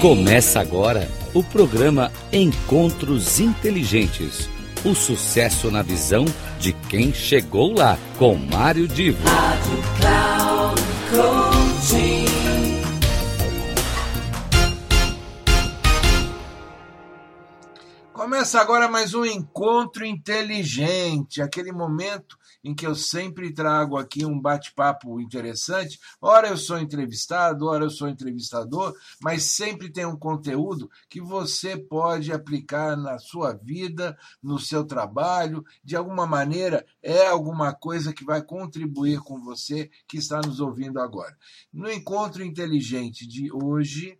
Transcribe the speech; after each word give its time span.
Começa 0.00 0.60
agora 0.60 1.08
o 1.32 1.42
programa 1.42 2.12
Encontros 2.32 3.40
Inteligentes. 3.40 4.48
O 4.84 4.94
sucesso 4.94 5.70
na 5.70 5.80
visão 5.82 6.26
de 6.58 6.72
quem 6.72 7.12
chegou 7.12 7.72
lá, 7.72 7.98
com 8.18 8.34
Mário 8.34 8.86
Divo. 8.86 9.26
Rádio 9.26 9.82
Cloud 9.98 10.82
Coaching. 11.10 12.24
Começa 18.12 18.60
agora 18.60 18.88
mais 18.88 19.14
um 19.14 19.24
encontro 19.24 20.04
inteligente, 20.04 21.40
aquele 21.40 21.72
momento 21.72 22.36
em 22.64 22.74
que 22.74 22.86
eu 22.86 22.94
sempre 22.94 23.52
trago 23.52 23.98
aqui 23.98 24.24
um 24.24 24.40
bate-papo 24.40 25.20
interessante. 25.20 26.00
Ora 26.20 26.48
eu 26.48 26.56
sou 26.56 26.78
entrevistado, 26.78 27.66
ora 27.66 27.84
eu 27.84 27.90
sou 27.90 28.08
entrevistador, 28.08 28.96
mas 29.22 29.44
sempre 29.44 29.92
tem 29.92 30.06
um 30.06 30.16
conteúdo 30.16 30.90
que 31.08 31.20
você 31.20 31.76
pode 31.76 32.32
aplicar 32.32 32.96
na 32.96 33.18
sua 33.18 33.52
vida, 33.52 34.16
no 34.42 34.58
seu 34.58 34.84
trabalho, 34.84 35.62
de 35.84 35.94
alguma 35.94 36.26
maneira 36.26 36.84
é 37.02 37.26
alguma 37.26 37.74
coisa 37.74 38.14
que 38.14 38.24
vai 38.24 38.42
contribuir 38.42 39.20
com 39.20 39.38
você 39.42 39.90
que 40.08 40.16
está 40.16 40.40
nos 40.40 40.58
ouvindo 40.60 40.98
agora. 40.98 41.36
No 41.72 41.90
encontro 41.90 42.42
inteligente 42.42 43.26
de 43.26 43.52
hoje, 43.52 44.18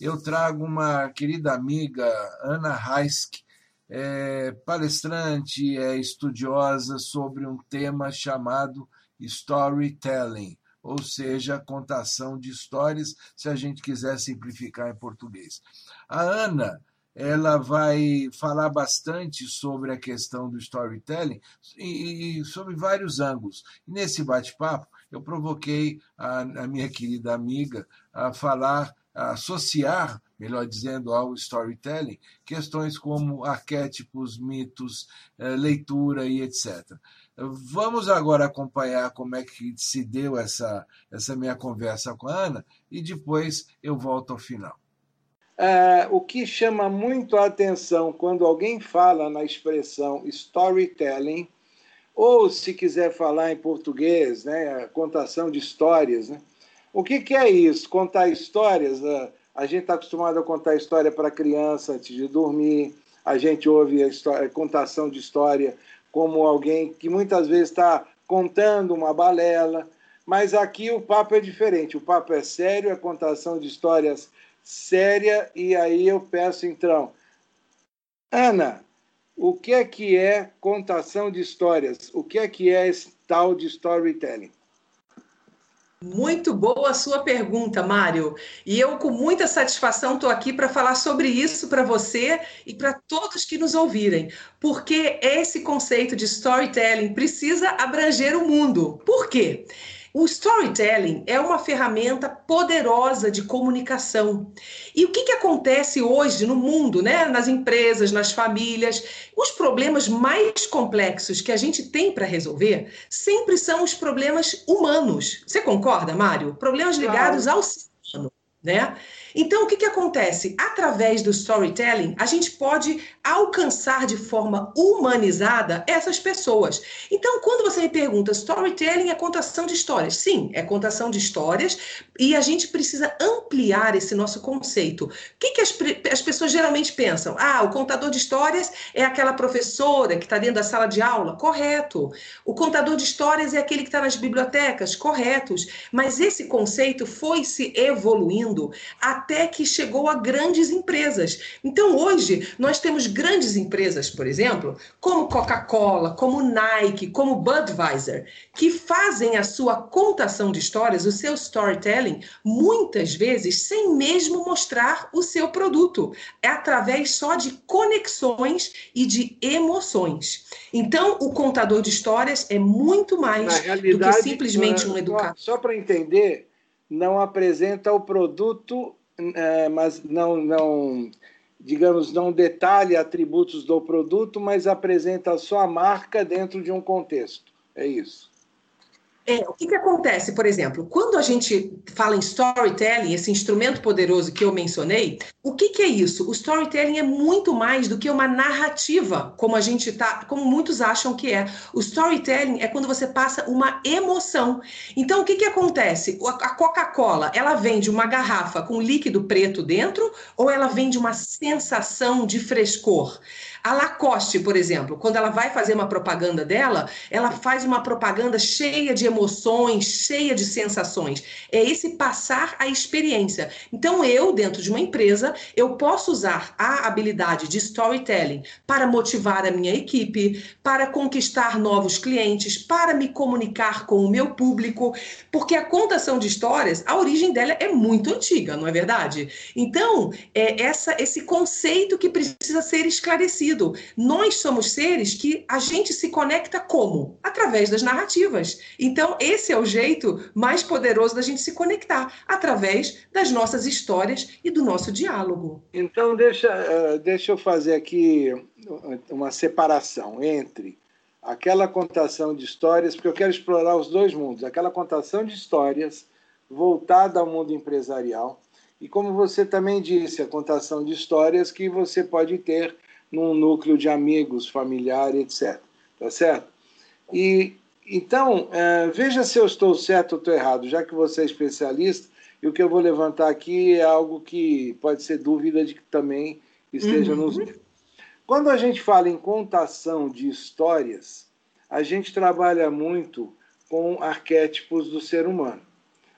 eu 0.00 0.20
trago 0.20 0.64
uma 0.64 1.08
querida 1.10 1.52
amiga, 1.52 2.06
Ana 2.42 2.76
Heisk, 2.76 3.43
é 3.96 4.50
palestrante, 4.50 5.78
é 5.78 5.96
estudiosa 5.96 6.98
sobre 6.98 7.46
um 7.46 7.56
tema 7.70 8.10
chamado 8.10 8.88
storytelling, 9.20 10.58
ou 10.82 11.00
seja, 11.00 11.62
contação 11.64 12.36
de 12.36 12.50
histórias, 12.50 13.14
se 13.36 13.48
a 13.48 13.54
gente 13.54 13.80
quiser 13.80 14.18
simplificar 14.18 14.90
em 14.90 14.96
português. 14.96 15.62
A 16.08 16.22
Ana 16.22 16.82
ela 17.14 17.56
vai 17.56 18.28
falar 18.32 18.68
bastante 18.68 19.46
sobre 19.46 19.92
a 19.92 19.96
questão 19.96 20.50
do 20.50 20.58
storytelling 20.58 21.40
e, 21.76 22.40
e 22.40 22.44
sobre 22.44 22.74
vários 22.74 23.20
ângulos. 23.20 23.62
E 23.86 23.92
nesse 23.92 24.24
bate-papo, 24.24 24.88
eu 25.12 25.22
provoquei 25.22 26.00
a, 26.18 26.40
a 26.40 26.66
minha 26.66 26.88
querida 26.88 27.32
amiga 27.32 27.86
a 28.12 28.32
falar, 28.32 28.92
a 29.14 29.30
associar 29.30 30.20
melhor 30.44 30.66
dizendo, 30.66 31.14
ao 31.14 31.32
storytelling, 31.32 32.18
questões 32.44 32.98
como 32.98 33.44
arquétipos, 33.44 34.38
mitos, 34.38 35.08
eh, 35.38 35.56
leitura 35.56 36.26
e 36.26 36.42
etc. 36.42 36.84
Vamos 37.36 38.10
agora 38.10 38.44
acompanhar 38.44 39.10
como 39.12 39.36
é 39.36 39.42
que 39.42 39.74
se 39.78 40.04
deu 40.04 40.36
essa, 40.36 40.86
essa 41.10 41.34
minha 41.34 41.56
conversa 41.56 42.14
com 42.14 42.28
a 42.28 42.44
Ana 42.44 42.66
e 42.90 43.00
depois 43.00 43.68
eu 43.82 43.96
volto 43.96 44.34
ao 44.34 44.38
final. 44.38 44.78
É, 45.56 46.06
o 46.10 46.20
que 46.20 46.46
chama 46.46 46.90
muito 46.90 47.38
a 47.38 47.46
atenção 47.46 48.12
quando 48.12 48.44
alguém 48.44 48.80
fala 48.80 49.30
na 49.30 49.44
expressão 49.44 50.26
storytelling, 50.26 51.48
ou 52.14 52.50
se 52.50 52.74
quiser 52.74 53.12
falar 53.12 53.50
em 53.50 53.56
português, 53.56 54.44
né, 54.44 54.86
contação 54.88 55.50
de 55.50 55.58
histórias, 55.58 56.28
né? 56.28 56.40
o 56.92 57.02
que, 57.02 57.20
que 57.20 57.34
é 57.34 57.50
isso? 57.50 57.88
Contar 57.88 58.28
histórias? 58.28 59.00
Uh, 59.00 59.32
a 59.54 59.66
gente 59.66 59.82
está 59.82 59.94
acostumado 59.94 60.38
a 60.38 60.42
contar 60.42 60.74
história 60.74 61.12
para 61.12 61.30
criança 61.30 61.92
antes 61.92 62.14
de 62.14 62.26
dormir. 62.26 62.94
A 63.24 63.38
gente 63.38 63.68
ouve 63.68 64.02
a, 64.02 64.08
história, 64.08 64.46
a 64.46 64.50
contação 64.50 65.08
de 65.08 65.18
história 65.18 65.76
como 66.10 66.46
alguém 66.46 66.92
que 66.92 67.08
muitas 67.08 67.46
vezes 67.46 67.70
está 67.70 68.06
contando 68.26 68.92
uma 68.92 69.14
balela. 69.14 69.88
Mas 70.26 70.54
aqui 70.54 70.90
o 70.90 71.00
papo 71.00 71.34
é 71.34 71.40
diferente. 71.40 71.96
O 71.96 72.00
papo 72.00 72.32
é 72.32 72.42
sério, 72.42 72.90
é 72.90 72.96
contação 72.96 73.58
de 73.58 73.68
histórias 73.68 74.28
séria. 74.62 75.50
E 75.54 75.76
aí 75.76 76.08
eu 76.08 76.20
peço 76.20 76.66
então, 76.66 77.12
Ana, 78.32 78.84
o 79.36 79.54
que 79.54 79.72
é 79.72 79.84
que 79.84 80.16
é 80.16 80.50
contação 80.60 81.30
de 81.30 81.40
histórias? 81.40 82.10
O 82.12 82.24
que 82.24 82.38
é 82.38 82.48
que 82.48 82.70
é 82.70 82.88
esse 82.88 83.12
tal 83.28 83.54
de 83.54 83.66
storytelling? 83.66 84.50
Muito 86.04 86.52
boa 86.52 86.90
a 86.90 86.94
sua 86.94 87.20
pergunta, 87.20 87.82
Mário. 87.82 88.34
E 88.66 88.78
eu, 88.78 88.98
com 88.98 89.10
muita 89.10 89.46
satisfação, 89.46 90.14
estou 90.14 90.28
aqui 90.28 90.52
para 90.52 90.68
falar 90.68 90.96
sobre 90.96 91.28
isso 91.28 91.68
para 91.68 91.82
você 91.82 92.38
e 92.66 92.74
para 92.74 92.92
todos 92.92 93.46
que 93.46 93.56
nos 93.56 93.74
ouvirem, 93.74 94.30
porque 94.60 95.18
esse 95.22 95.60
conceito 95.60 96.14
de 96.14 96.26
storytelling 96.26 97.14
precisa 97.14 97.70
abranger 97.70 98.36
o 98.36 98.46
mundo. 98.46 99.00
Por 99.06 99.30
quê? 99.30 99.64
O 100.16 100.26
storytelling 100.26 101.24
é 101.26 101.40
uma 101.40 101.58
ferramenta 101.58 102.28
poderosa 102.28 103.32
de 103.32 103.42
comunicação. 103.42 104.52
E 104.94 105.04
o 105.04 105.10
que, 105.10 105.24
que 105.24 105.32
acontece 105.32 106.00
hoje 106.00 106.46
no 106.46 106.54
mundo, 106.54 107.02
né? 107.02 107.24
nas 107.24 107.48
empresas, 107.48 108.12
nas 108.12 108.30
famílias? 108.30 109.02
Os 109.36 109.50
problemas 109.50 110.06
mais 110.06 110.68
complexos 110.68 111.40
que 111.40 111.50
a 111.50 111.56
gente 111.56 111.90
tem 111.90 112.12
para 112.12 112.26
resolver 112.26 112.92
sempre 113.10 113.58
são 113.58 113.82
os 113.82 113.92
problemas 113.92 114.62
humanos. 114.68 115.42
Você 115.48 115.60
concorda, 115.60 116.14
Mário? 116.14 116.54
Problemas 116.54 116.96
ligados 116.96 117.48
ao 117.48 117.60
ser 117.60 117.80
humano. 117.80 117.93
Né? 118.64 118.96
Então, 119.34 119.64
o 119.64 119.66
que, 119.66 119.76
que 119.76 119.84
acontece? 119.84 120.56
Através 120.58 121.20
do 121.20 121.30
storytelling, 121.30 122.14
a 122.18 122.24
gente 122.24 122.52
pode 122.52 123.02
alcançar 123.22 124.06
de 124.06 124.16
forma 124.16 124.72
humanizada 124.74 125.84
essas 125.86 126.18
pessoas. 126.18 126.80
Então, 127.10 127.40
quando 127.40 127.64
você 127.64 127.82
me 127.82 127.88
pergunta, 127.90 128.32
storytelling 128.32 129.10
é 129.10 129.14
contação 129.14 129.66
de 129.66 129.74
histórias? 129.74 130.16
Sim, 130.16 130.50
é 130.54 130.62
contação 130.62 131.10
de 131.10 131.18
histórias 131.18 131.76
e 132.18 132.34
a 132.34 132.40
gente 132.40 132.68
precisa 132.68 133.14
ampliar 133.20 133.96
esse 133.96 134.14
nosso 134.14 134.40
conceito. 134.40 135.06
O 135.06 135.10
que, 135.38 135.50
que 135.50 135.60
as, 135.60 135.76
as 136.10 136.22
pessoas 136.22 136.50
geralmente 136.50 136.92
pensam? 136.92 137.36
Ah, 137.38 137.62
o 137.64 137.70
contador 137.70 138.10
de 138.10 138.18
histórias 138.18 138.72
é 138.94 139.04
aquela 139.04 139.32
professora 139.32 140.16
que 140.16 140.24
está 140.24 140.38
dentro 140.38 140.54
da 140.54 140.62
sala 140.62 140.86
de 140.86 141.02
aula? 141.02 141.36
Correto. 141.36 142.10
O 142.44 142.54
contador 142.54 142.96
de 142.96 143.04
histórias 143.04 143.52
é 143.52 143.58
aquele 143.58 143.82
que 143.82 143.88
está 143.88 144.00
nas 144.00 144.16
bibliotecas? 144.16 144.96
Corretos. 144.96 145.66
Mas 145.92 146.20
esse 146.20 146.46
conceito 146.46 147.04
foi 147.04 147.44
se 147.44 147.72
evoluindo 147.76 148.53
até 149.00 149.34
até 149.34 149.48
que 149.48 149.66
chegou 149.66 150.08
a 150.08 150.14
grandes 150.14 150.70
empresas. 150.70 151.58
Então, 151.62 151.96
hoje, 151.96 152.54
nós 152.58 152.78
temos 152.78 153.06
grandes 153.06 153.56
empresas, 153.56 154.08
por 154.08 154.26
exemplo, 154.26 154.76
como 155.00 155.28
Coca-Cola, 155.28 156.14
como 156.14 156.42
Nike, 156.42 157.08
como 157.08 157.36
Budweiser, 157.36 158.26
que 158.54 158.70
fazem 158.70 159.36
a 159.36 159.42
sua 159.42 159.76
contação 159.76 160.52
de 160.52 160.60
histórias, 160.60 161.04
o 161.04 161.12
seu 161.12 161.34
storytelling, 161.34 162.20
muitas 162.44 163.14
vezes 163.14 163.62
sem 163.62 163.94
mesmo 163.96 164.44
mostrar 164.44 165.08
o 165.12 165.22
seu 165.22 165.48
produto. 165.48 166.12
É 166.40 166.48
através 166.48 167.12
só 167.12 167.34
de 167.34 167.52
conexões 167.66 168.72
e 168.94 169.06
de 169.06 169.36
emoções. 169.40 170.46
Então, 170.72 171.18
o 171.20 171.32
contador 171.32 171.82
de 171.82 171.90
histórias 171.90 172.46
é 172.50 172.58
muito 172.58 173.20
mais 173.20 173.60
do 173.60 173.98
que 173.98 174.12
simplesmente 174.22 174.86
um 174.86 174.96
educador. 174.96 175.34
Só, 175.36 175.52
só 175.52 175.58
para 175.58 175.76
entender, 175.76 176.48
não 176.88 177.20
apresenta 177.20 177.92
o 177.92 178.00
produto 178.00 178.94
é, 179.18 179.68
mas 179.68 180.02
não, 180.02 180.36
não, 180.36 181.10
digamos, 181.60 182.12
não 182.12 182.32
detalha 182.32 183.00
atributos 183.00 183.64
do 183.64 183.80
produto, 183.80 184.40
mas 184.40 184.66
apresenta 184.66 185.38
só 185.38 185.60
a 185.60 185.66
marca 185.66 186.24
dentro 186.24 186.62
de 186.62 186.72
um 186.72 186.80
contexto. 186.80 187.52
É 187.74 187.86
isso. 187.86 188.30
É, 189.26 189.38
o 189.48 189.54
que, 189.54 189.66
que 189.66 189.74
acontece, 189.74 190.34
por 190.34 190.44
exemplo, 190.44 190.84
quando 190.84 191.16
a 191.16 191.22
gente 191.22 191.72
fala 191.94 192.14
em 192.14 192.18
storytelling, 192.18 193.14
esse 193.14 193.30
instrumento 193.30 193.80
poderoso 193.80 194.30
que 194.30 194.44
eu 194.44 194.52
mencionei, 194.52 195.18
o 195.42 195.54
que, 195.54 195.70
que 195.70 195.80
é 195.80 195.86
isso? 195.86 196.28
O 196.28 196.32
storytelling 196.32 196.98
é 196.98 197.02
muito 197.02 197.54
mais 197.54 197.88
do 197.88 197.96
que 197.96 198.10
uma 198.10 198.28
narrativa, 198.28 199.34
como 199.38 199.56
a 199.56 199.62
gente 199.62 199.90
tá, 199.92 200.26
como 200.26 200.44
muitos 200.44 200.82
acham 200.82 201.14
que 201.14 201.32
é. 201.32 201.46
O 201.72 201.80
storytelling 201.80 202.60
é 202.60 202.68
quando 202.68 202.86
você 202.86 203.06
passa 203.06 203.48
uma 203.48 203.80
emoção. 203.82 204.60
Então, 204.94 205.22
o 205.22 205.24
que, 205.24 205.36
que 205.36 205.46
acontece? 205.46 206.18
A 206.42 206.50
Coca-Cola, 206.50 207.32
ela 207.34 207.54
vende 207.54 207.88
uma 207.88 208.04
garrafa 208.04 208.60
com 208.60 208.78
líquido 208.78 209.24
preto 209.24 209.62
dentro 209.62 210.12
ou 210.36 210.50
ela 210.50 210.66
vende 210.66 210.98
uma 210.98 211.14
sensação 211.14 212.26
de 212.26 212.38
frescor? 212.38 213.18
A 213.66 213.72
Lacoste, 213.72 214.40
por 214.40 214.56
exemplo, 214.56 214.98
quando 214.98 215.16
ela 215.16 215.30
vai 215.30 215.48
fazer 215.48 215.72
uma 215.72 215.88
propaganda 215.88 216.44
dela, 216.44 216.86
ela 217.10 217.30
faz 217.30 217.64
uma 217.64 217.82
propaganda 217.82 218.38
cheia 218.38 218.92
de 218.92 219.06
emoções, 219.06 219.86
cheia 219.86 220.34
de 220.34 220.44
sensações. 220.44 221.24
É 221.50 221.64
esse 221.64 221.96
passar 221.96 222.56
a 222.58 222.68
experiência. 222.68 223.48
Então, 223.72 224.04
eu, 224.04 224.34
dentro 224.34 224.60
de 224.60 224.68
uma 224.68 224.78
empresa, 224.78 225.34
eu 225.56 225.76
posso 225.76 226.12
usar 226.12 226.54
a 226.58 226.86
habilidade 226.86 227.48
de 227.48 227.56
storytelling 227.56 228.42
para 228.66 228.86
motivar 228.86 229.46
a 229.46 229.50
minha 229.50 229.74
equipe, 229.74 230.44
para 230.62 230.88
conquistar 230.88 231.58
novos 231.58 231.96
clientes, 231.96 232.58
para 232.58 232.92
me 232.92 233.08
comunicar 233.08 233.86
com 233.86 234.04
o 234.04 234.10
meu 234.10 234.34
público, 234.34 234.94
porque 235.32 235.54
a 235.54 235.64
contação 235.64 236.18
de 236.18 236.26
histórias, 236.26 236.84
a 236.84 236.98
origem 236.98 237.32
dela 237.32 237.56
é 237.58 237.68
muito 237.68 238.12
antiga, 238.12 238.58
não 238.58 238.68
é 238.68 238.72
verdade? 238.72 239.26
Então, 239.56 240.12
é 240.34 240.60
essa, 240.62 240.94
esse 241.02 241.22
conceito 241.22 241.96
que 241.96 242.10
precisa 242.10 242.60
ser 242.60 242.84
esclarecido 242.84 243.53
estabelecido. 243.54 243.74
Nós 243.96 244.36
somos 244.36 244.72
seres 244.72 245.14
que 245.14 245.44
a 245.48 245.58
gente 245.58 245.92
se 245.92 246.10
conecta 246.10 246.60
como? 246.60 247.18
Através 247.22 247.70
das 247.70 247.82
narrativas. 247.82 248.60
Então, 248.78 249.16
esse 249.20 249.52
é 249.52 249.58
o 249.58 249.64
jeito 249.64 250.30
mais 250.34 250.62
poderoso 250.62 251.14
da 251.14 251.22
gente 251.22 251.40
se 251.40 251.52
conectar, 251.52 252.12
através 252.26 253.06
das 253.12 253.30
nossas 253.30 253.66
histórias 253.66 254.38
e 254.42 254.50
do 254.50 254.64
nosso 254.64 254.92
diálogo. 254.92 255.62
Então, 255.72 256.16
deixa, 256.16 256.48
eh, 256.48 256.98
deixa 256.98 257.32
eu 257.32 257.38
fazer 257.38 257.74
aqui 257.74 258.34
uma 259.10 259.30
separação 259.30 260.22
entre 260.22 260.78
aquela 261.22 261.66
contação 261.66 262.34
de 262.34 262.44
histórias, 262.44 262.94
porque 262.94 263.08
eu 263.08 263.12
quero 263.12 263.30
explorar 263.30 263.76
os 263.76 263.88
dois 263.88 264.12
mundos, 264.12 264.44
aquela 264.44 264.70
contação 264.70 265.24
de 265.24 265.34
histórias 265.34 266.06
voltada 266.50 267.18
ao 267.18 267.26
mundo 267.26 267.52
empresarial 267.52 268.40
e 268.84 268.88
como 268.88 269.14
você 269.14 269.46
também 269.46 269.80
disse, 269.80 270.20
a 270.20 270.26
contação 270.26 270.84
de 270.84 270.92
histórias 270.92 271.50
que 271.50 271.70
você 271.70 272.04
pode 272.04 272.36
ter 272.36 272.76
num 273.14 273.34
núcleo 273.34 273.78
de 273.78 273.88
amigos, 273.88 274.48
familiar, 274.48 275.14
etc. 275.14 275.60
Tá 275.98 276.10
certo? 276.10 276.46
E 277.12 277.54
então, 277.86 278.48
é, 278.50 278.88
veja 278.88 279.24
se 279.24 279.38
eu 279.38 279.44
estou 279.44 279.74
certo 279.74 280.14
ou 280.14 280.18
estou 280.18 280.32
errado, 280.32 280.68
já 280.68 280.82
que 280.82 280.94
você 280.94 281.22
é 281.22 281.24
especialista, 281.24 282.08
e 282.42 282.48
o 282.48 282.52
que 282.52 282.62
eu 282.62 282.68
vou 282.68 282.80
levantar 282.80 283.28
aqui 283.28 283.74
é 283.74 283.82
algo 283.82 284.20
que 284.20 284.74
pode 284.80 285.02
ser 285.02 285.18
dúvida 285.18 285.64
de 285.64 285.74
que 285.74 285.82
também 285.90 286.40
esteja 286.72 287.12
uhum. 287.12 287.26
nos. 287.26 287.38
Quando 288.26 288.48
a 288.48 288.56
gente 288.56 288.80
fala 288.80 289.08
em 289.08 289.18
contação 289.18 290.08
de 290.08 290.28
histórias, 290.28 291.26
a 291.68 291.82
gente 291.82 292.12
trabalha 292.12 292.70
muito 292.70 293.32
com 293.68 294.02
arquétipos 294.02 294.88
do 294.88 295.00
ser 295.00 295.26
humano 295.26 295.60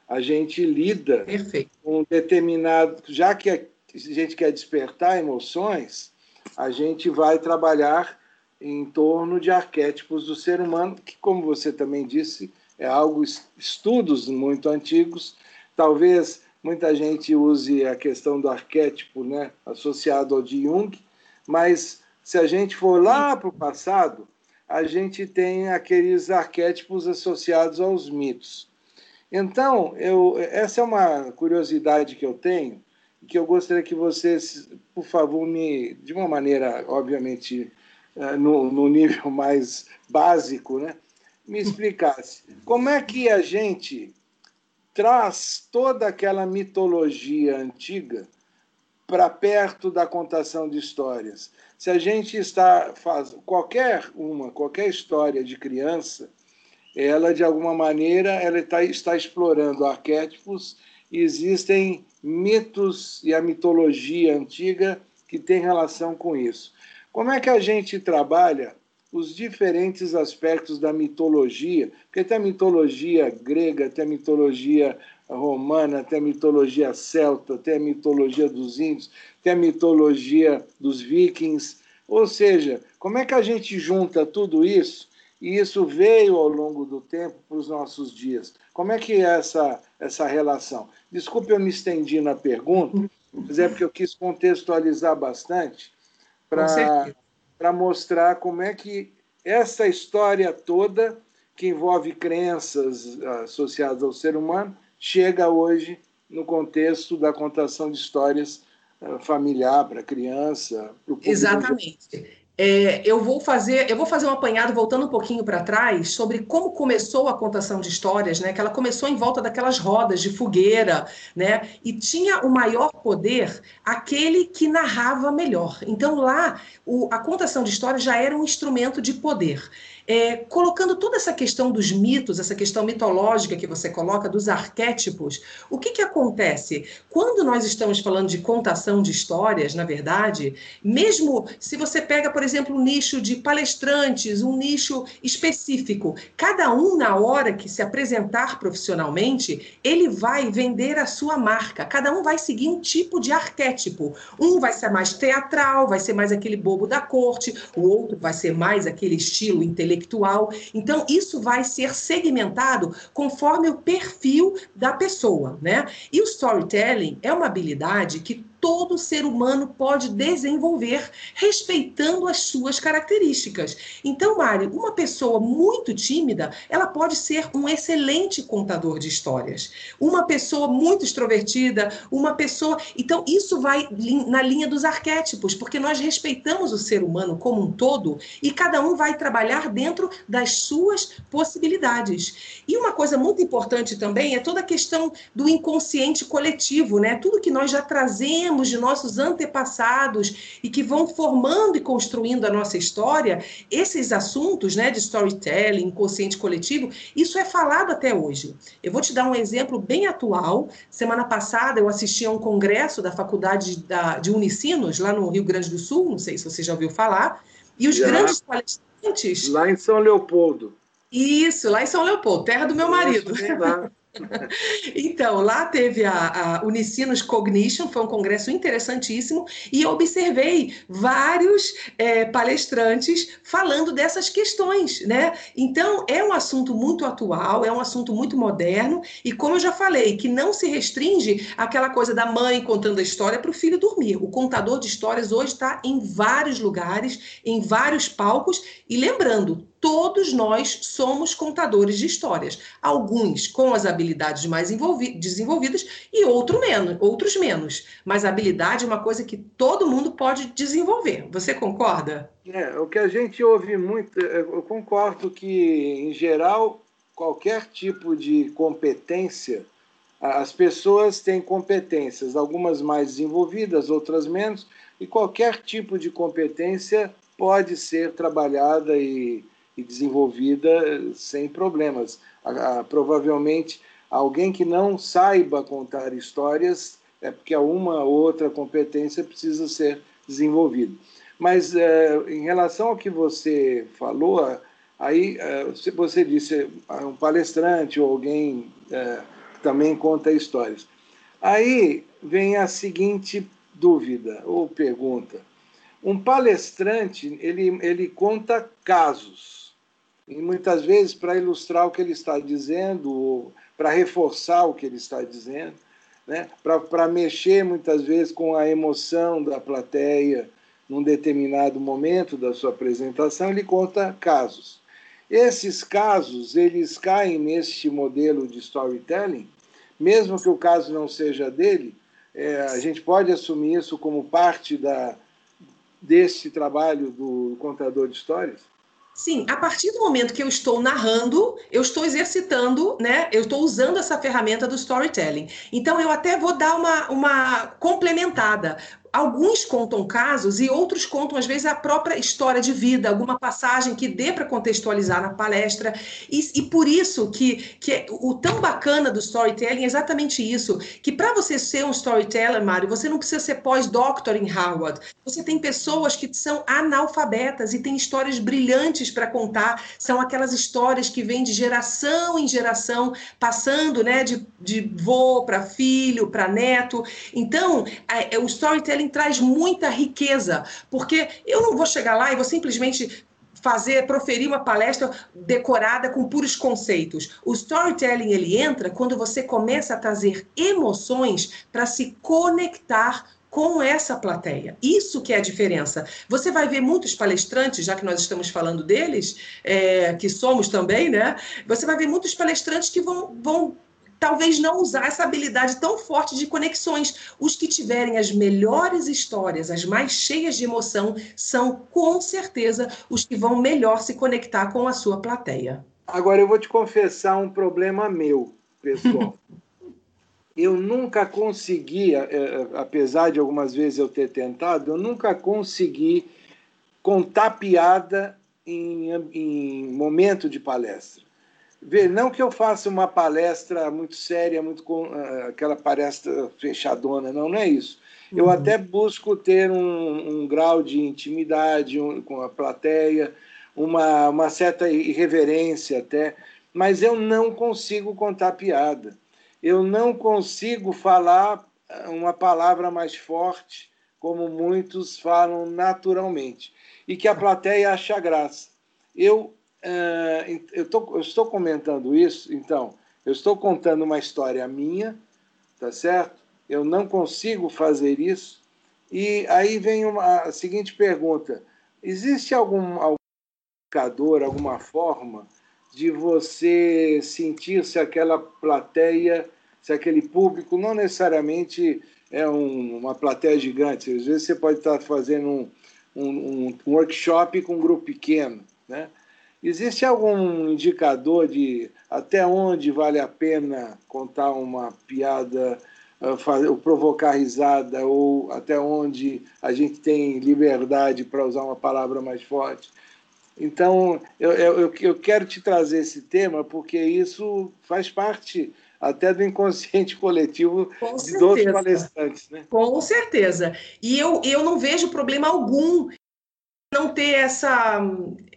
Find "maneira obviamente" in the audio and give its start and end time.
36.28-37.70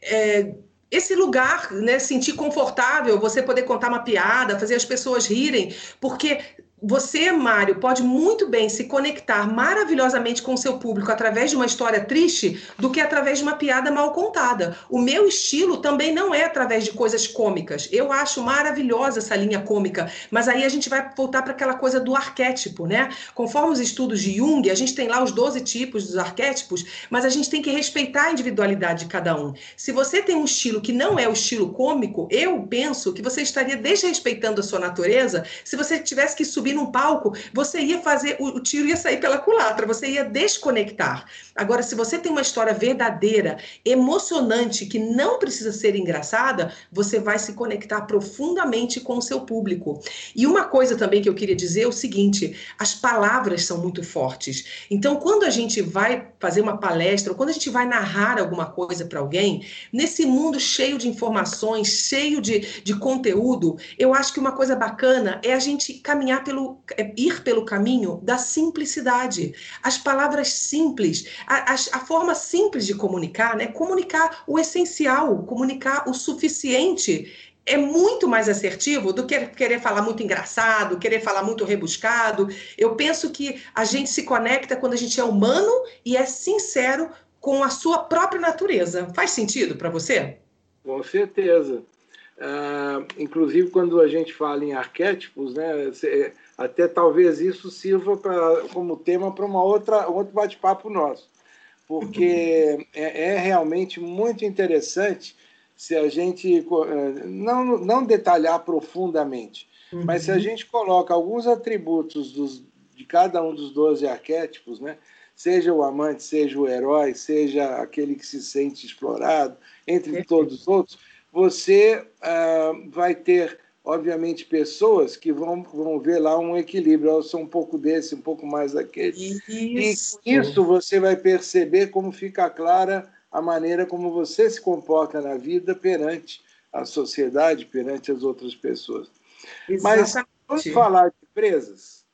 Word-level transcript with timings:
É, 0.02 0.54
esse 0.92 1.16
lugar, 1.16 1.72
né, 1.72 2.00
sentir 2.00 2.34
confortável, 2.34 3.20
você 3.20 3.42
poder 3.44 3.64
contar 3.64 3.90
uma 3.90 4.04
piada, 4.04 4.60
fazer 4.60 4.76
as 4.76 4.86
pessoas 4.86 5.28
rirem, 5.28 5.76
porque 6.00 6.40
você, 6.82 7.32
Mário, 7.32 7.76
pode 7.76 8.02
muito 8.02 8.48
bem 8.48 8.70
se 8.70 8.86
conectar 8.86 9.52
maravilhosamente 9.52 10.42
com 10.42 10.54
o 10.54 10.58
seu 10.58 10.78
público 10.78 11.12
através 11.12 11.50
de 11.50 11.56
uma 11.56 11.66
história 11.66 12.04
triste 12.04 12.62
do 12.78 12.90
que 12.90 13.02
através 13.02 13.40
de 13.40 13.44
uma 13.44 13.56
piada 13.56 13.92
mal 13.92 14.14
contada. 14.14 14.78
O 14.90 15.00
meu 15.00 15.28
estilo 15.28 15.78
também 15.78 16.14
não 16.14 16.34
é 16.34 16.44
através 16.44 16.86
de 16.86 16.92
coisas 16.92 17.28
cômicas. 17.28 17.90
Eu 17.92 18.12
acho 18.12 18.42
maravilhosa 18.42 19.20
essa 19.20 19.36
linha 19.36 19.60
cômica, 19.60 20.12
mas 20.32 20.48
aí 20.48 20.64
a 20.64 20.70
gente 20.70 20.90
vai 20.90 21.10
voltar 21.16 21.42
para 21.42 21.52
aquela 21.52 21.74
coisa 21.74 22.00
do 22.00 22.16
arquétipo, 22.16 22.86
né? 22.86 23.10
Conforme 23.36 23.74
os 23.74 23.80
estudos 23.80 24.22
de 24.22 24.38
Jung, 24.38 24.70
a 24.70 24.76
gente 24.76 24.96
tem 24.96 25.08
lá 25.08 25.22
os 25.22 25.32
12 25.32 25.62
tipos 25.62 26.08
dos 26.08 26.18
arquétipos, 26.18 26.86
mas 27.10 27.26
a 27.26 27.30
gente 27.30 27.50
tem 27.50 27.62
que 27.62 27.72
respeitar 27.72 28.28
a 28.28 28.32
individualidade 28.32 29.06
de 29.06 29.12
cada 29.12 29.36
um. 29.36 29.54
Se 29.76 29.92
você 29.92 30.22
tem 30.22 30.36
um 30.36 30.46
estilo 30.46 30.82
que 30.82 30.94
não 30.94 31.20
é 31.20 31.28
o 31.28 31.34
estilo 31.34 31.74
cômico, 31.74 32.28
eu 32.32 32.62
penso 32.64 33.12
que 33.12 33.22
você 33.22 33.42
estaria 33.42 33.76
desrespeitando 33.76 34.62
a 34.62 34.64
sua 34.64 34.80
natureza 34.80 35.44
se 35.64 35.76
você 35.76 36.00
tivesse 36.00 36.36
que 36.36 36.46
subir 36.46 36.69
subir 36.70 36.74
num 36.74 36.92
palco, 36.92 37.34
você 37.54 37.80
ia 37.80 38.00
fazer, 38.00 38.38
o, 38.40 38.48
o 38.48 38.60
tiro 38.60 38.88
ia 38.88 38.98
sair 38.98 39.20
pela 39.20 39.38
culatra, 39.38 39.86
você 39.86 40.08
ia 40.08 40.24
desconectar. 40.24 41.26
Agora, 41.56 41.84
se 41.84 41.96
você 41.96 42.18
tem 42.18 42.32
uma 42.32 42.42
história 42.42 42.74
verdadeira, 42.74 43.58
emocionante, 43.84 44.86
que 44.86 45.00
não 45.00 45.40
precisa 45.40 45.72
ser 45.72 45.96
engraçada, 45.96 46.72
você 46.92 47.20
vai 47.20 47.40
se 47.40 47.54
conectar 47.54 48.02
profundamente 48.02 49.00
com 49.00 49.18
o 49.18 49.22
seu 49.22 49.42
público. 49.42 50.02
E 50.36 50.46
uma 50.46 50.66
coisa 50.66 50.96
também 50.96 51.22
que 51.22 51.30
eu 51.30 51.36
queria 51.36 51.56
dizer 51.56 51.82
é 51.82 51.88
o 51.88 51.92
seguinte: 51.92 52.56
as 52.78 52.94
palavras 52.94 53.66
são 53.66 53.78
muito 53.80 54.04
fortes. 54.04 54.88
Então, 54.90 55.18
quando 55.18 55.44
a 55.44 55.50
gente 55.50 55.82
vai 55.82 56.28
fazer 56.40 56.62
uma 56.62 56.78
palestra, 56.78 57.32
ou 57.32 57.38
quando 57.38 57.50
a 57.50 57.54
gente 57.54 57.70
vai 57.70 57.86
narrar 57.86 58.40
alguma 58.40 58.66
coisa 58.66 59.06
para 59.06 59.20
alguém, 59.20 59.66
nesse 59.92 60.26
mundo 60.26 60.60
cheio 60.60 60.98
de 60.98 61.08
informações, 61.08 61.88
cheio 61.88 62.42
de, 62.42 62.60
de 62.84 62.96
conteúdo, 62.96 63.78
eu 63.98 64.14
acho 64.14 64.34
que 64.34 64.40
uma 64.40 64.52
coisa 64.52 64.76
bacana 64.76 65.42
é 65.44 65.54
a 65.54 65.60
gente 65.60 65.94
caminhar 65.94 66.44
pelo 66.44 66.59
pelo, 66.60 66.78
é, 66.98 67.14
ir 67.18 67.42
pelo 67.44 67.66
caminho 67.66 68.20
da 68.24 68.38
simplicidade. 68.38 69.54
As 69.82 69.98
palavras 69.98 70.50
simples, 70.50 71.28
a, 71.48 71.72
a, 71.72 71.74
a 71.74 72.06
forma 72.06 72.36
simples 72.36 72.86
de 72.86 72.96
comunicar, 72.96 73.56
né? 73.56 73.68
Comunicar 73.68 74.44
o 74.46 74.60
essencial, 74.60 75.44
comunicar 75.44 76.08
o 76.08 76.14
suficiente 76.14 77.34
é 77.66 77.78
muito 77.78 78.28
mais 78.28 78.50
assertivo 78.50 79.14
do 79.14 79.28
que 79.28 79.46
querer 79.48 79.80
falar 79.80 80.02
muito 80.02 80.24
engraçado, 80.24 80.98
querer 80.98 81.22
falar 81.22 81.44
muito 81.44 81.64
rebuscado. 81.64 82.48
Eu 82.78 82.96
penso 82.96 83.30
que 83.30 83.62
a 83.76 83.86
gente 83.86 84.10
se 84.10 84.24
conecta 84.24 84.76
quando 84.76 84.94
a 84.94 84.98
gente 84.98 85.20
é 85.20 85.24
humano 85.24 85.72
e 86.04 86.18
é 86.18 86.26
sincero 86.26 87.12
com 87.40 87.64
a 87.64 87.70
sua 87.70 88.00
própria 88.00 88.42
natureza. 88.42 89.08
Faz 89.14 89.32
sentido 89.32 89.76
para 89.76 89.90
você? 89.90 90.38
Com 90.84 91.04
certeza. 91.04 91.84
Uh, 92.40 93.06
inclusive, 93.18 93.70
quando 93.70 94.00
a 94.00 94.08
gente 94.08 94.34
fala 94.34 94.64
em 94.64 94.74
arquétipos, 94.74 95.54
né, 95.54 95.92
até 96.60 96.88
talvez 96.88 97.40
isso 97.40 97.72
sirva 97.72 98.18
pra, 98.18 98.68
como 98.74 98.98
tema 98.98 99.34
para 99.34 99.46
uma 99.46 99.64
outra 99.64 100.08
outro 100.08 100.34
bate-papo 100.34 100.90
nosso, 100.90 101.30
porque 101.88 102.86
é, 102.94 103.32
é, 103.32 103.38
realmente 103.38 104.00
muito 104.00 104.44
interessante 104.44 105.36
se 105.76 105.96
a 105.96 106.10
gente 106.10 106.58
é, 106.58 107.26
não, 107.26 107.78
não 107.78 108.04
detalhar 108.04 108.60
profundamente, 108.60 109.70
uhum. 109.94 110.04
mas 110.04 110.24
se 110.24 110.32
a 110.32 110.38
gente 110.38 110.66
coloca 110.66 111.14
alguns 111.14 111.48
atributos 111.48 112.34
dos, 112.34 112.62
de 112.94 113.06
cada 113.06 113.42
um 113.42 113.56
dos 113.56 113.72
12 113.72 114.06
arquétipos, 114.06 114.82
né? 114.82 114.98
seja 115.34 115.74
o 115.74 115.82
amante, 115.82 116.22
seja 116.22 116.60
o 116.60 116.68
herói, 116.68 117.14
seja 117.14 117.78
aquele 117.78 118.16
que 118.16 118.26
se 118.26 118.42
sente 118.44 118.86
explorado, 118.86 119.56
entre 119.88 120.22
todos 120.26 120.60
os 120.60 120.68
outros, 120.68 121.00
você 121.32 122.06
uh, 122.22 122.90
vai 122.90 123.16
ter 123.16 123.58
obviamente, 123.84 124.46
pessoas 124.46 125.16
que 125.16 125.32
vão, 125.32 125.64
vão 125.64 126.00
ver 126.00 126.20
lá 126.20 126.38
um 126.38 126.58
equilíbrio. 126.58 127.12
Eu 127.12 127.24
sou 127.24 127.42
um 127.42 127.48
pouco 127.48 127.78
desse, 127.78 128.16
um 128.16 128.22
pouco 128.22 128.46
mais 128.46 128.74
daquele. 128.74 129.18
Isso. 129.48 130.20
E 130.26 130.36
isso 130.36 130.64
você 130.64 131.00
vai 131.00 131.16
perceber 131.16 131.88
como 131.88 132.12
fica 132.12 132.50
clara 132.50 133.12
a 133.32 133.42
maneira 133.42 133.86
como 133.86 134.12
você 134.12 134.50
se 134.50 134.60
comporta 134.60 135.22
na 135.22 135.36
vida 135.36 135.76
perante 135.76 136.42
a 136.72 136.86
sociedade, 136.86 137.66
perante 137.66 138.12
as 138.12 138.24
outras 138.24 138.56
pessoas. 138.56 139.10
Exatamente. 139.68 139.84
Mas 139.84 140.26
vamos 140.48 140.68
falar 140.68 141.10
de 141.10 141.16
empresas? 141.30 142.06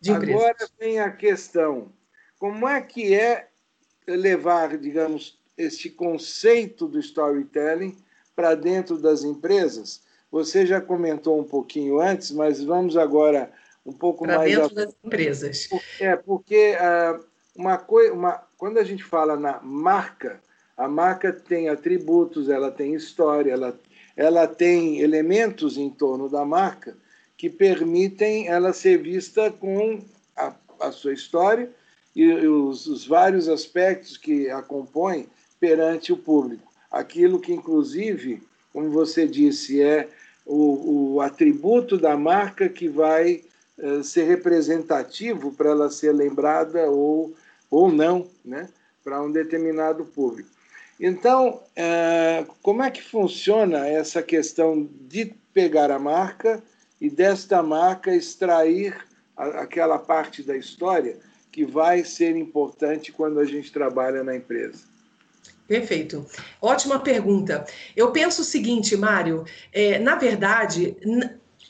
De 0.00 0.10
empresas. 0.10 0.36
Agora 0.36 0.68
vem 0.78 1.00
a 1.00 1.10
questão: 1.10 1.92
como 2.38 2.68
é 2.68 2.80
que 2.80 3.14
é 3.14 3.48
levar, 4.06 4.76
digamos, 4.76 5.38
este 5.56 5.88
conceito 5.88 6.86
do 6.86 6.98
storytelling 6.98 7.96
para 8.34 8.54
dentro 8.54 8.98
das 8.98 9.22
empresas? 9.22 10.02
Você 10.34 10.66
já 10.66 10.80
comentou 10.80 11.38
um 11.38 11.44
pouquinho 11.44 12.00
antes, 12.00 12.32
mas 12.32 12.60
vamos 12.60 12.96
agora 12.96 13.52
um 13.86 13.92
pouco 13.92 14.24
pra 14.24 14.38
mais. 14.38 14.52
Para 14.52 14.62
dentro 14.62 14.82
a... 14.82 14.84
das 14.84 14.94
empresas. 15.04 15.68
É, 16.00 16.16
porque 16.16 16.74
uh, 16.74 17.24
uma 17.54 17.78
coisa, 17.78 18.12
uma... 18.12 18.42
quando 18.58 18.78
a 18.78 18.82
gente 18.82 19.04
fala 19.04 19.36
na 19.36 19.60
marca, 19.62 20.40
a 20.76 20.88
marca 20.88 21.32
tem 21.32 21.68
atributos, 21.68 22.48
ela 22.48 22.72
tem 22.72 22.94
história, 22.94 23.52
ela, 23.52 23.78
ela 24.16 24.48
tem 24.48 24.98
elementos 24.98 25.78
em 25.78 25.88
torno 25.88 26.28
da 26.28 26.44
marca 26.44 26.96
que 27.36 27.48
permitem 27.48 28.48
ela 28.48 28.72
ser 28.72 29.00
vista 29.00 29.52
com 29.52 30.00
a, 30.36 30.52
a 30.80 30.90
sua 30.90 31.12
história 31.12 31.70
e 32.12 32.28
os, 32.28 32.88
os 32.88 33.06
vários 33.06 33.48
aspectos 33.48 34.16
que 34.16 34.50
a 34.50 34.60
compõem 34.62 35.28
perante 35.60 36.12
o 36.12 36.16
público. 36.16 36.72
Aquilo 36.90 37.38
que, 37.38 37.52
inclusive, 37.52 38.42
como 38.72 38.90
você 38.90 39.28
disse, 39.28 39.80
é 39.80 40.08
o, 40.44 41.14
o 41.14 41.20
atributo 41.20 41.96
da 41.96 42.16
marca 42.16 42.68
que 42.68 42.88
vai 42.88 43.42
uh, 43.78 44.02
ser 44.02 44.24
representativo 44.24 45.52
para 45.52 45.70
ela 45.70 45.90
ser 45.90 46.12
lembrada 46.12 46.90
ou, 46.90 47.34
ou 47.70 47.90
não, 47.90 48.28
né, 48.44 48.68
para 49.02 49.22
um 49.22 49.30
determinado 49.30 50.04
público. 50.04 50.50
Então, 51.00 51.60
uh, 51.76 52.54
como 52.62 52.82
é 52.82 52.90
que 52.90 53.02
funciona 53.02 53.86
essa 53.86 54.22
questão 54.22 54.88
de 55.08 55.34
pegar 55.52 55.90
a 55.90 55.98
marca 55.98 56.62
e 57.00 57.10
desta 57.10 57.62
marca 57.62 58.14
extrair 58.14 58.96
aquela 59.36 59.98
parte 59.98 60.42
da 60.42 60.56
história 60.56 61.18
que 61.50 61.64
vai 61.64 62.04
ser 62.04 62.36
importante 62.36 63.12
quando 63.12 63.40
a 63.40 63.44
gente 63.44 63.72
trabalha 63.72 64.22
na 64.22 64.36
empresa? 64.36 64.93
Perfeito. 65.66 66.26
Ótima 66.60 66.98
pergunta. 66.98 67.64
Eu 67.96 68.12
penso 68.12 68.42
o 68.42 68.44
seguinte, 68.44 68.96
Mário, 68.96 69.44
é, 69.72 69.98
na 69.98 70.14
verdade, 70.14 70.94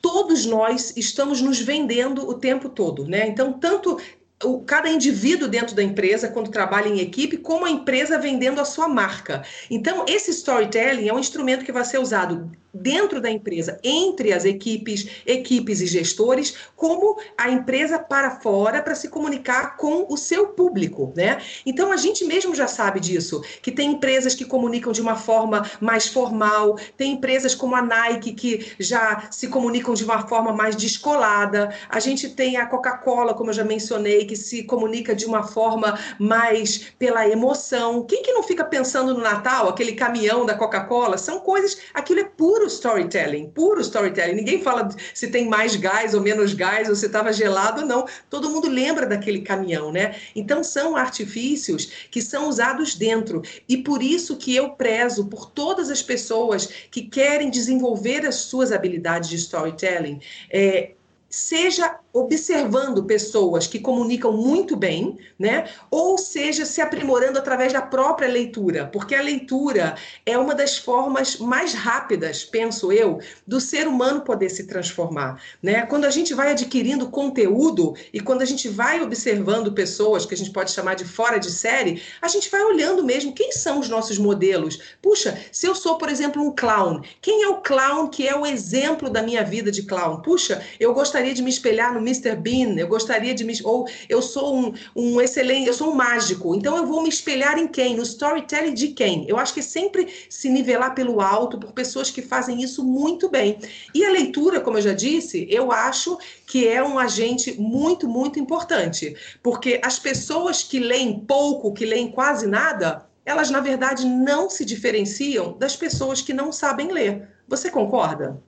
todos 0.02 0.44
nós 0.44 0.92
estamos 0.96 1.40
nos 1.40 1.60
vendendo 1.60 2.28
o 2.28 2.34
tempo 2.34 2.68
todo, 2.68 3.06
né? 3.06 3.26
Então, 3.28 3.52
tanto 3.52 4.00
o, 4.42 4.60
cada 4.62 4.88
indivíduo 4.88 5.48
dentro 5.48 5.76
da 5.76 5.82
empresa, 5.82 6.28
quando 6.28 6.50
trabalha 6.50 6.88
em 6.88 7.00
equipe, 7.00 7.36
como 7.36 7.64
a 7.64 7.70
empresa 7.70 8.18
vendendo 8.18 8.60
a 8.60 8.64
sua 8.64 8.88
marca. 8.88 9.44
Então, 9.70 10.04
esse 10.08 10.30
storytelling 10.32 11.08
é 11.08 11.14
um 11.14 11.20
instrumento 11.20 11.64
que 11.64 11.72
vai 11.72 11.84
ser 11.84 11.98
usado 11.98 12.50
dentro 12.74 13.20
da 13.20 13.30
empresa, 13.30 13.78
entre 13.84 14.32
as 14.32 14.44
equipes, 14.44 15.08
equipes 15.24 15.80
e 15.80 15.86
gestores, 15.86 16.56
como 16.74 17.16
a 17.38 17.48
empresa 17.48 17.98
para 17.98 18.40
fora 18.40 18.82
para 18.82 18.94
se 18.94 19.08
comunicar 19.08 19.76
com 19.76 20.06
o 20.08 20.16
seu 20.16 20.48
público, 20.48 21.12
né? 21.16 21.40
Então 21.64 21.92
a 21.92 21.96
gente 21.96 22.24
mesmo 22.24 22.54
já 22.54 22.66
sabe 22.66 22.98
disso, 22.98 23.42
que 23.62 23.70
tem 23.70 23.92
empresas 23.92 24.34
que 24.34 24.44
comunicam 24.44 24.92
de 24.92 25.00
uma 25.00 25.14
forma 25.14 25.68
mais 25.80 26.08
formal, 26.08 26.76
tem 26.96 27.12
empresas 27.12 27.54
como 27.54 27.76
a 27.76 27.82
Nike 27.82 28.32
que 28.32 28.72
já 28.78 29.28
se 29.30 29.48
comunicam 29.48 29.94
de 29.94 30.04
uma 30.04 30.26
forma 30.26 30.52
mais 30.52 30.74
descolada, 30.74 31.74
a 31.88 32.00
gente 32.00 32.30
tem 32.30 32.56
a 32.56 32.66
Coca-Cola, 32.66 33.34
como 33.34 33.50
eu 33.50 33.54
já 33.54 33.64
mencionei, 33.64 34.24
que 34.24 34.36
se 34.36 34.64
comunica 34.64 35.14
de 35.14 35.26
uma 35.26 35.44
forma 35.44 35.98
mais 36.18 36.92
pela 36.98 37.28
emoção. 37.28 38.04
Quem 38.04 38.22
que 38.22 38.32
não 38.32 38.42
fica 38.42 38.64
pensando 38.64 39.14
no 39.14 39.20
Natal, 39.20 39.68
aquele 39.68 39.92
caminhão 39.92 40.44
da 40.44 40.54
Coca-Cola? 40.54 41.16
São 41.16 41.40
coisas, 41.40 41.78
aquilo 41.94 42.20
é 42.20 42.24
puro 42.24 42.63
puro 42.64 42.68
storytelling, 42.68 43.50
puro 43.50 43.80
storytelling. 43.80 44.34
Ninguém 44.34 44.62
fala 44.62 44.88
se 45.12 45.28
tem 45.28 45.48
mais 45.48 45.76
gás 45.76 46.14
ou 46.14 46.20
menos 46.20 46.54
gás, 46.54 46.88
ou 46.88 46.94
se 46.94 47.06
estava 47.06 47.32
gelado 47.32 47.82
ou 47.82 47.86
não. 47.86 48.06
Todo 48.30 48.50
mundo 48.50 48.68
lembra 48.68 49.06
daquele 49.06 49.42
caminhão, 49.42 49.92
né? 49.92 50.16
Então 50.34 50.64
são 50.64 50.96
artifícios 50.96 52.08
que 52.10 52.22
são 52.22 52.48
usados 52.48 52.94
dentro. 52.94 53.42
E 53.68 53.76
por 53.76 54.02
isso 54.02 54.36
que 54.36 54.54
eu 54.54 54.70
prezo 54.70 55.26
por 55.26 55.50
todas 55.50 55.90
as 55.90 56.02
pessoas 56.02 56.66
que 56.90 57.02
querem 57.02 57.50
desenvolver 57.50 58.26
as 58.26 58.36
suas 58.36 58.72
habilidades 58.72 59.28
de 59.28 59.36
storytelling. 59.36 60.20
É, 60.50 60.92
seja 61.28 61.98
observando 62.14 63.02
pessoas 63.02 63.66
que 63.66 63.80
comunicam 63.80 64.32
muito 64.32 64.76
bem, 64.76 65.18
né? 65.36 65.68
Ou 65.90 66.16
seja, 66.16 66.64
se 66.64 66.80
aprimorando 66.80 67.40
através 67.40 67.72
da 67.72 67.82
própria 67.82 68.28
leitura, 68.28 68.86
porque 68.86 69.16
a 69.16 69.20
leitura 69.20 69.96
é 70.24 70.38
uma 70.38 70.54
das 70.54 70.78
formas 70.78 71.38
mais 71.38 71.74
rápidas, 71.74 72.44
penso 72.44 72.92
eu, 72.92 73.18
do 73.44 73.60
ser 73.60 73.88
humano 73.88 74.20
poder 74.20 74.48
se 74.48 74.64
transformar, 74.68 75.42
né? 75.60 75.84
Quando 75.86 76.04
a 76.04 76.10
gente 76.10 76.32
vai 76.34 76.52
adquirindo 76.52 77.10
conteúdo 77.10 77.96
e 78.12 78.20
quando 78.20 78.42
a 78.42 78.46
gente 78.46 78.68
vai 78.68 79.02
observando 79.02 79.72
pessoas 79.72 80.24
que 80.24 80.34
a 80.34 80.36
gente 80.36 80.52
pode 80.52 80.70
chamar 80.70 80.94
de 80.94 81.04
fora 81.04 81.38
de 81.38 81.50
série, 81.50 82.00
a 82.22 82.28
gente 82.28 82.48
vai 82.48 82.62
olhando 82.62 83.02
mesmo 83.02 83.32
quem 83.32 83.50
são 83.50 83.80
os 83.80 83.88
nossos 83.88 84.18
modelos. 84.18 84.78
Puxa, 85.02 85.36
se 85.50 85.66
eu 85.66 85.74
sou, 85.74 85.98
por 85.98 86.08
exemplo, 86.08 86.40
um 86.40 86.54
clown, 86.54 87.02
quem 87.20 87.42
é 87.42 87.48
o 87.48 87.60
clown 87.60 88.06
que 88.06 88.28
é 88.28 88.36
o 88.36 88.46
exemplo 88.46 89.10
da 89.10 89.20
minha 89.20 89.42
vida 89.42 89.72
de 89.72 89.82
clown? 89.82 90.22
Puxa, 90.22 90.62
eu 90.78 90.94
gostaria 90.94 91.34
de 91.34 91.42
me 91.42 91.50
espelhar 91.50 91.92
no 91.92 92.03
Mr. 92.06 92.36
Bean, 92.36 92.76
eu 92.76 92.86
gostaria 92.86 93.34
de 93.34 93.44
me. 93.44 93.54
Ou 93.64 93.86
eu 94.08 94.20
sou 94.20 94.56
um, 94.56 94.74
um 94.94 95.20
excelente, 95.20 95.66
eu 95.66 95.74
sou 95.74 95.92
um 95.92 95.94
mágico, 95.94 96.54
então 96.54 96.76
eu 96.76 96.86
vou 96.86 97.02
me 97.02 97.08
espelhar 97.08 97.58
em 97.58 97.66
quem? 97.66 97.96
No 97.96 98.02
storytelling 98.02 98.74
de 98.74 98.88
quem? 98.88 99.24
Eu 99.28 99.38
acho 99.38 99.54
que 99.54 99.62
sempre 99.62 100.08
se 100.28 100.48
nivelar 100.48 100.94
pelo 100.94 101.20
alto 101.20 101.58
por 101.58 101.72
pessoas 101.72 102.10
que 102.10 102.22
fazem 102.22 102.62
isso 102.62 102.84
muito 102.84 103.28
bem. 103.28 103.58
E 103.94 104.04
a 104.04 104.10
leitura, 104.10 104.60
como 104.60 104.78
eu 104.78 104.82
já 104.82 104.92
disse, 104.92 105.46
eu 105.50 105.72
acho 105.72 106.18
que 106.46 106.68
é 106.68 106.82
um 106.82 106.98
agente 106.98 107.58
muito, 107.60 108.08
muito 108.08 108.38
importante, 108.38 109.16
porque 109.42 109.80
as 109.82 109.98
pessoas 109.98 110.62
que 110.62 110.78
leem 110.78 111.20
pouco, 111.20 111.72
que 111.72 111.86
leem 111.86 112.10
quase 112.10 112.46
nada, 112.46 113.08
elas 113.24 113.50
na 113.50 113.60
verdade 113.60 114.06
não 114.06 114.50
se 114.50 114.64
diferenciam 114.64 115.56
das 115.56 115.74
pessoas 115.76 116.20
que 116.20 116.34
não 116.34 116.52
sabem 116.52 116.92
ler. 116.92 117.28
Você 117.48 117.70
concorda? 117.70 118.42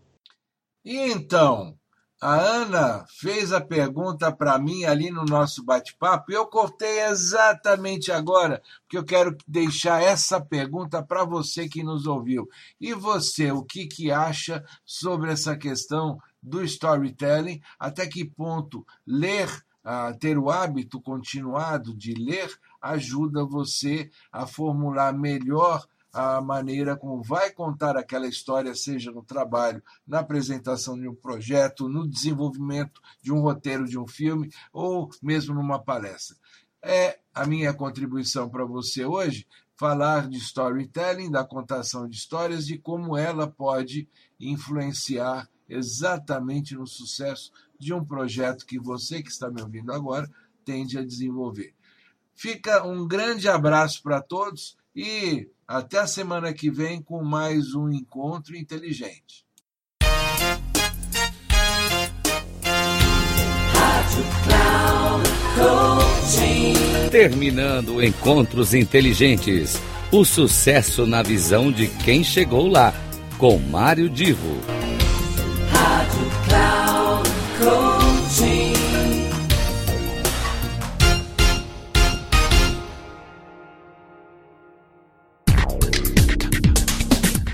Então, 0.85 1.77
a 2.21 2.35
Ana 2.35 3.05
fez 3.09 3.53
a 3.53 3.61
pergunta 3.61 4.33
para 4.33 4.59
mim 4.59 4.85
ali 4.85 5.11
no 5.11 5.25
nosso 5.25 5.63
bate-papo 5.63 6.33
e 6.33 6.35
eu 6.35 6.47
cortei 6.47 7.01
exatamente 7.05 8.11
agora, 8.11 8.63
porque 8.83 8.97
eu 8.97 9.05
quero 9.05 9.37
deixar 9.47 10.03
essa 10.03 10.41
pergunta 10.41 11.03
para 11.03 11.25
você 11.25 11.69
que 11.69 11.83
nos 11.83 12.07
ouviu. 12.07 12.49
E 12.81 12.95
você, 12.95 13.53
o 13.53 13.63
que, 13.63 13.87
que 13.87 14.11
acha 14.11 14.65
sobre 14.85 15.31
essa 15.31 15.57
questão 15.57 16.19
do 16.43 16.65
storytelling? 16.65 17.61
Até 17.79 18.07
que 18.07 18.25
ponto 18.25 18.87
ler, 19.07 19.49
uh, 19.85 20.19
ter 20.19 20.39
o 20.39 20.51
hábito 20.51 21.01
continuado 21.03 21.95
de 21.95 22.15
ler, 22.15 22.51
ajuda 22.81 23.45
você 23.45 24.11
a 24.33 24.47
formular 24.47 25.13
melhor 25.13 25.87
a 26.17 26.41
maneira 26.41 26.97
como 26.97 27.23
vai 27.23 27.51
contar 27.51 27.95
aquela 27.95 28.27
história, 28.27 28.75
seja 28.75 29.11
no 29.13 29.23
trabalho, 29.23 29.83
na 30.07 30.21
apresentação 30.21 30.99
de 30.99 31.07
um 31.07 31.15
projeto, 31.15 31.91
no 31.91 32.09
desenvolvimento 32.09 33.03
de 33.21 33.31
um 33.31 33.41
roteiro 33.41 33.85
de 33.85 33.99
um 33.99 34.07
filme 34.07 34.51
ou 34.73 35.11
mesmo 35.23 35.55
numa 35.55 35.79
palestra. 35.79 36.35
É 36.83 37.19
a 37.35 37.45
minha 37.45 37.75
contribuição 37.75 38.49
para 38.49 38.65
você 38.65 39.05
hoje 39.05 39.47
falar 39.77 40.27
de 40.27 40.39
storytelling, 40.39 41.31
da 41.31 41.45
contação 41.45 42.09
de 42.09 42.17
histórias, 42.17 42.67
de 42.67 42.79
como 42.79 43.15
ela 43.15 43.47
pode 43.47 44.09
influenciar 44.41 45.47
exatamente 45.69 46.75
no 46.75 46.87
sucesso 46.87 47.53
de 47.79 47.93
um 47.93 48.03
projeto 48.03 48.65
que 48.65 48.79
você 48.79 49.23
que 49.23 49.29
está 49.29 49.51
me 49.51 49.61
ouvindo 49.61 49.93
agora 49.93 50.31
tende 50.65 50.97
a 50.97 51.05
desenvolver. 51.05 51.75
Fica 52.35 52.87
um 52.87 53.07
grande 53.07 53.51
abraço 53.51 54.03
para 54.03 54.23
todos 54.23 54.79
e 54.95 55.51
até 55.67 55.99
a 55.99 56.07
semana 56.07 56.53
que 56.53 56.71
vem 56.71 57.03
com 57.03 57.25
mais 57.25 57.75
um 57.75 57.89
encontro 57.91 58.57
inteligente. 58.57 59.45
Terminando 67.11 68.03
Encontros 68.03 68.75
Inteligentes. 68.75 69.81
O 70.13 70.25
sucesso 70.25 71.07
na 71.07 71.23
visão 71.23 71.73
de 71.73 71.89
quem 71.89 72.23
chegou 72.23 72.69
lá, 72.69 72.95
com 73.39 73.59
Mário 73.59 74.09
Divo. 74.09 74.76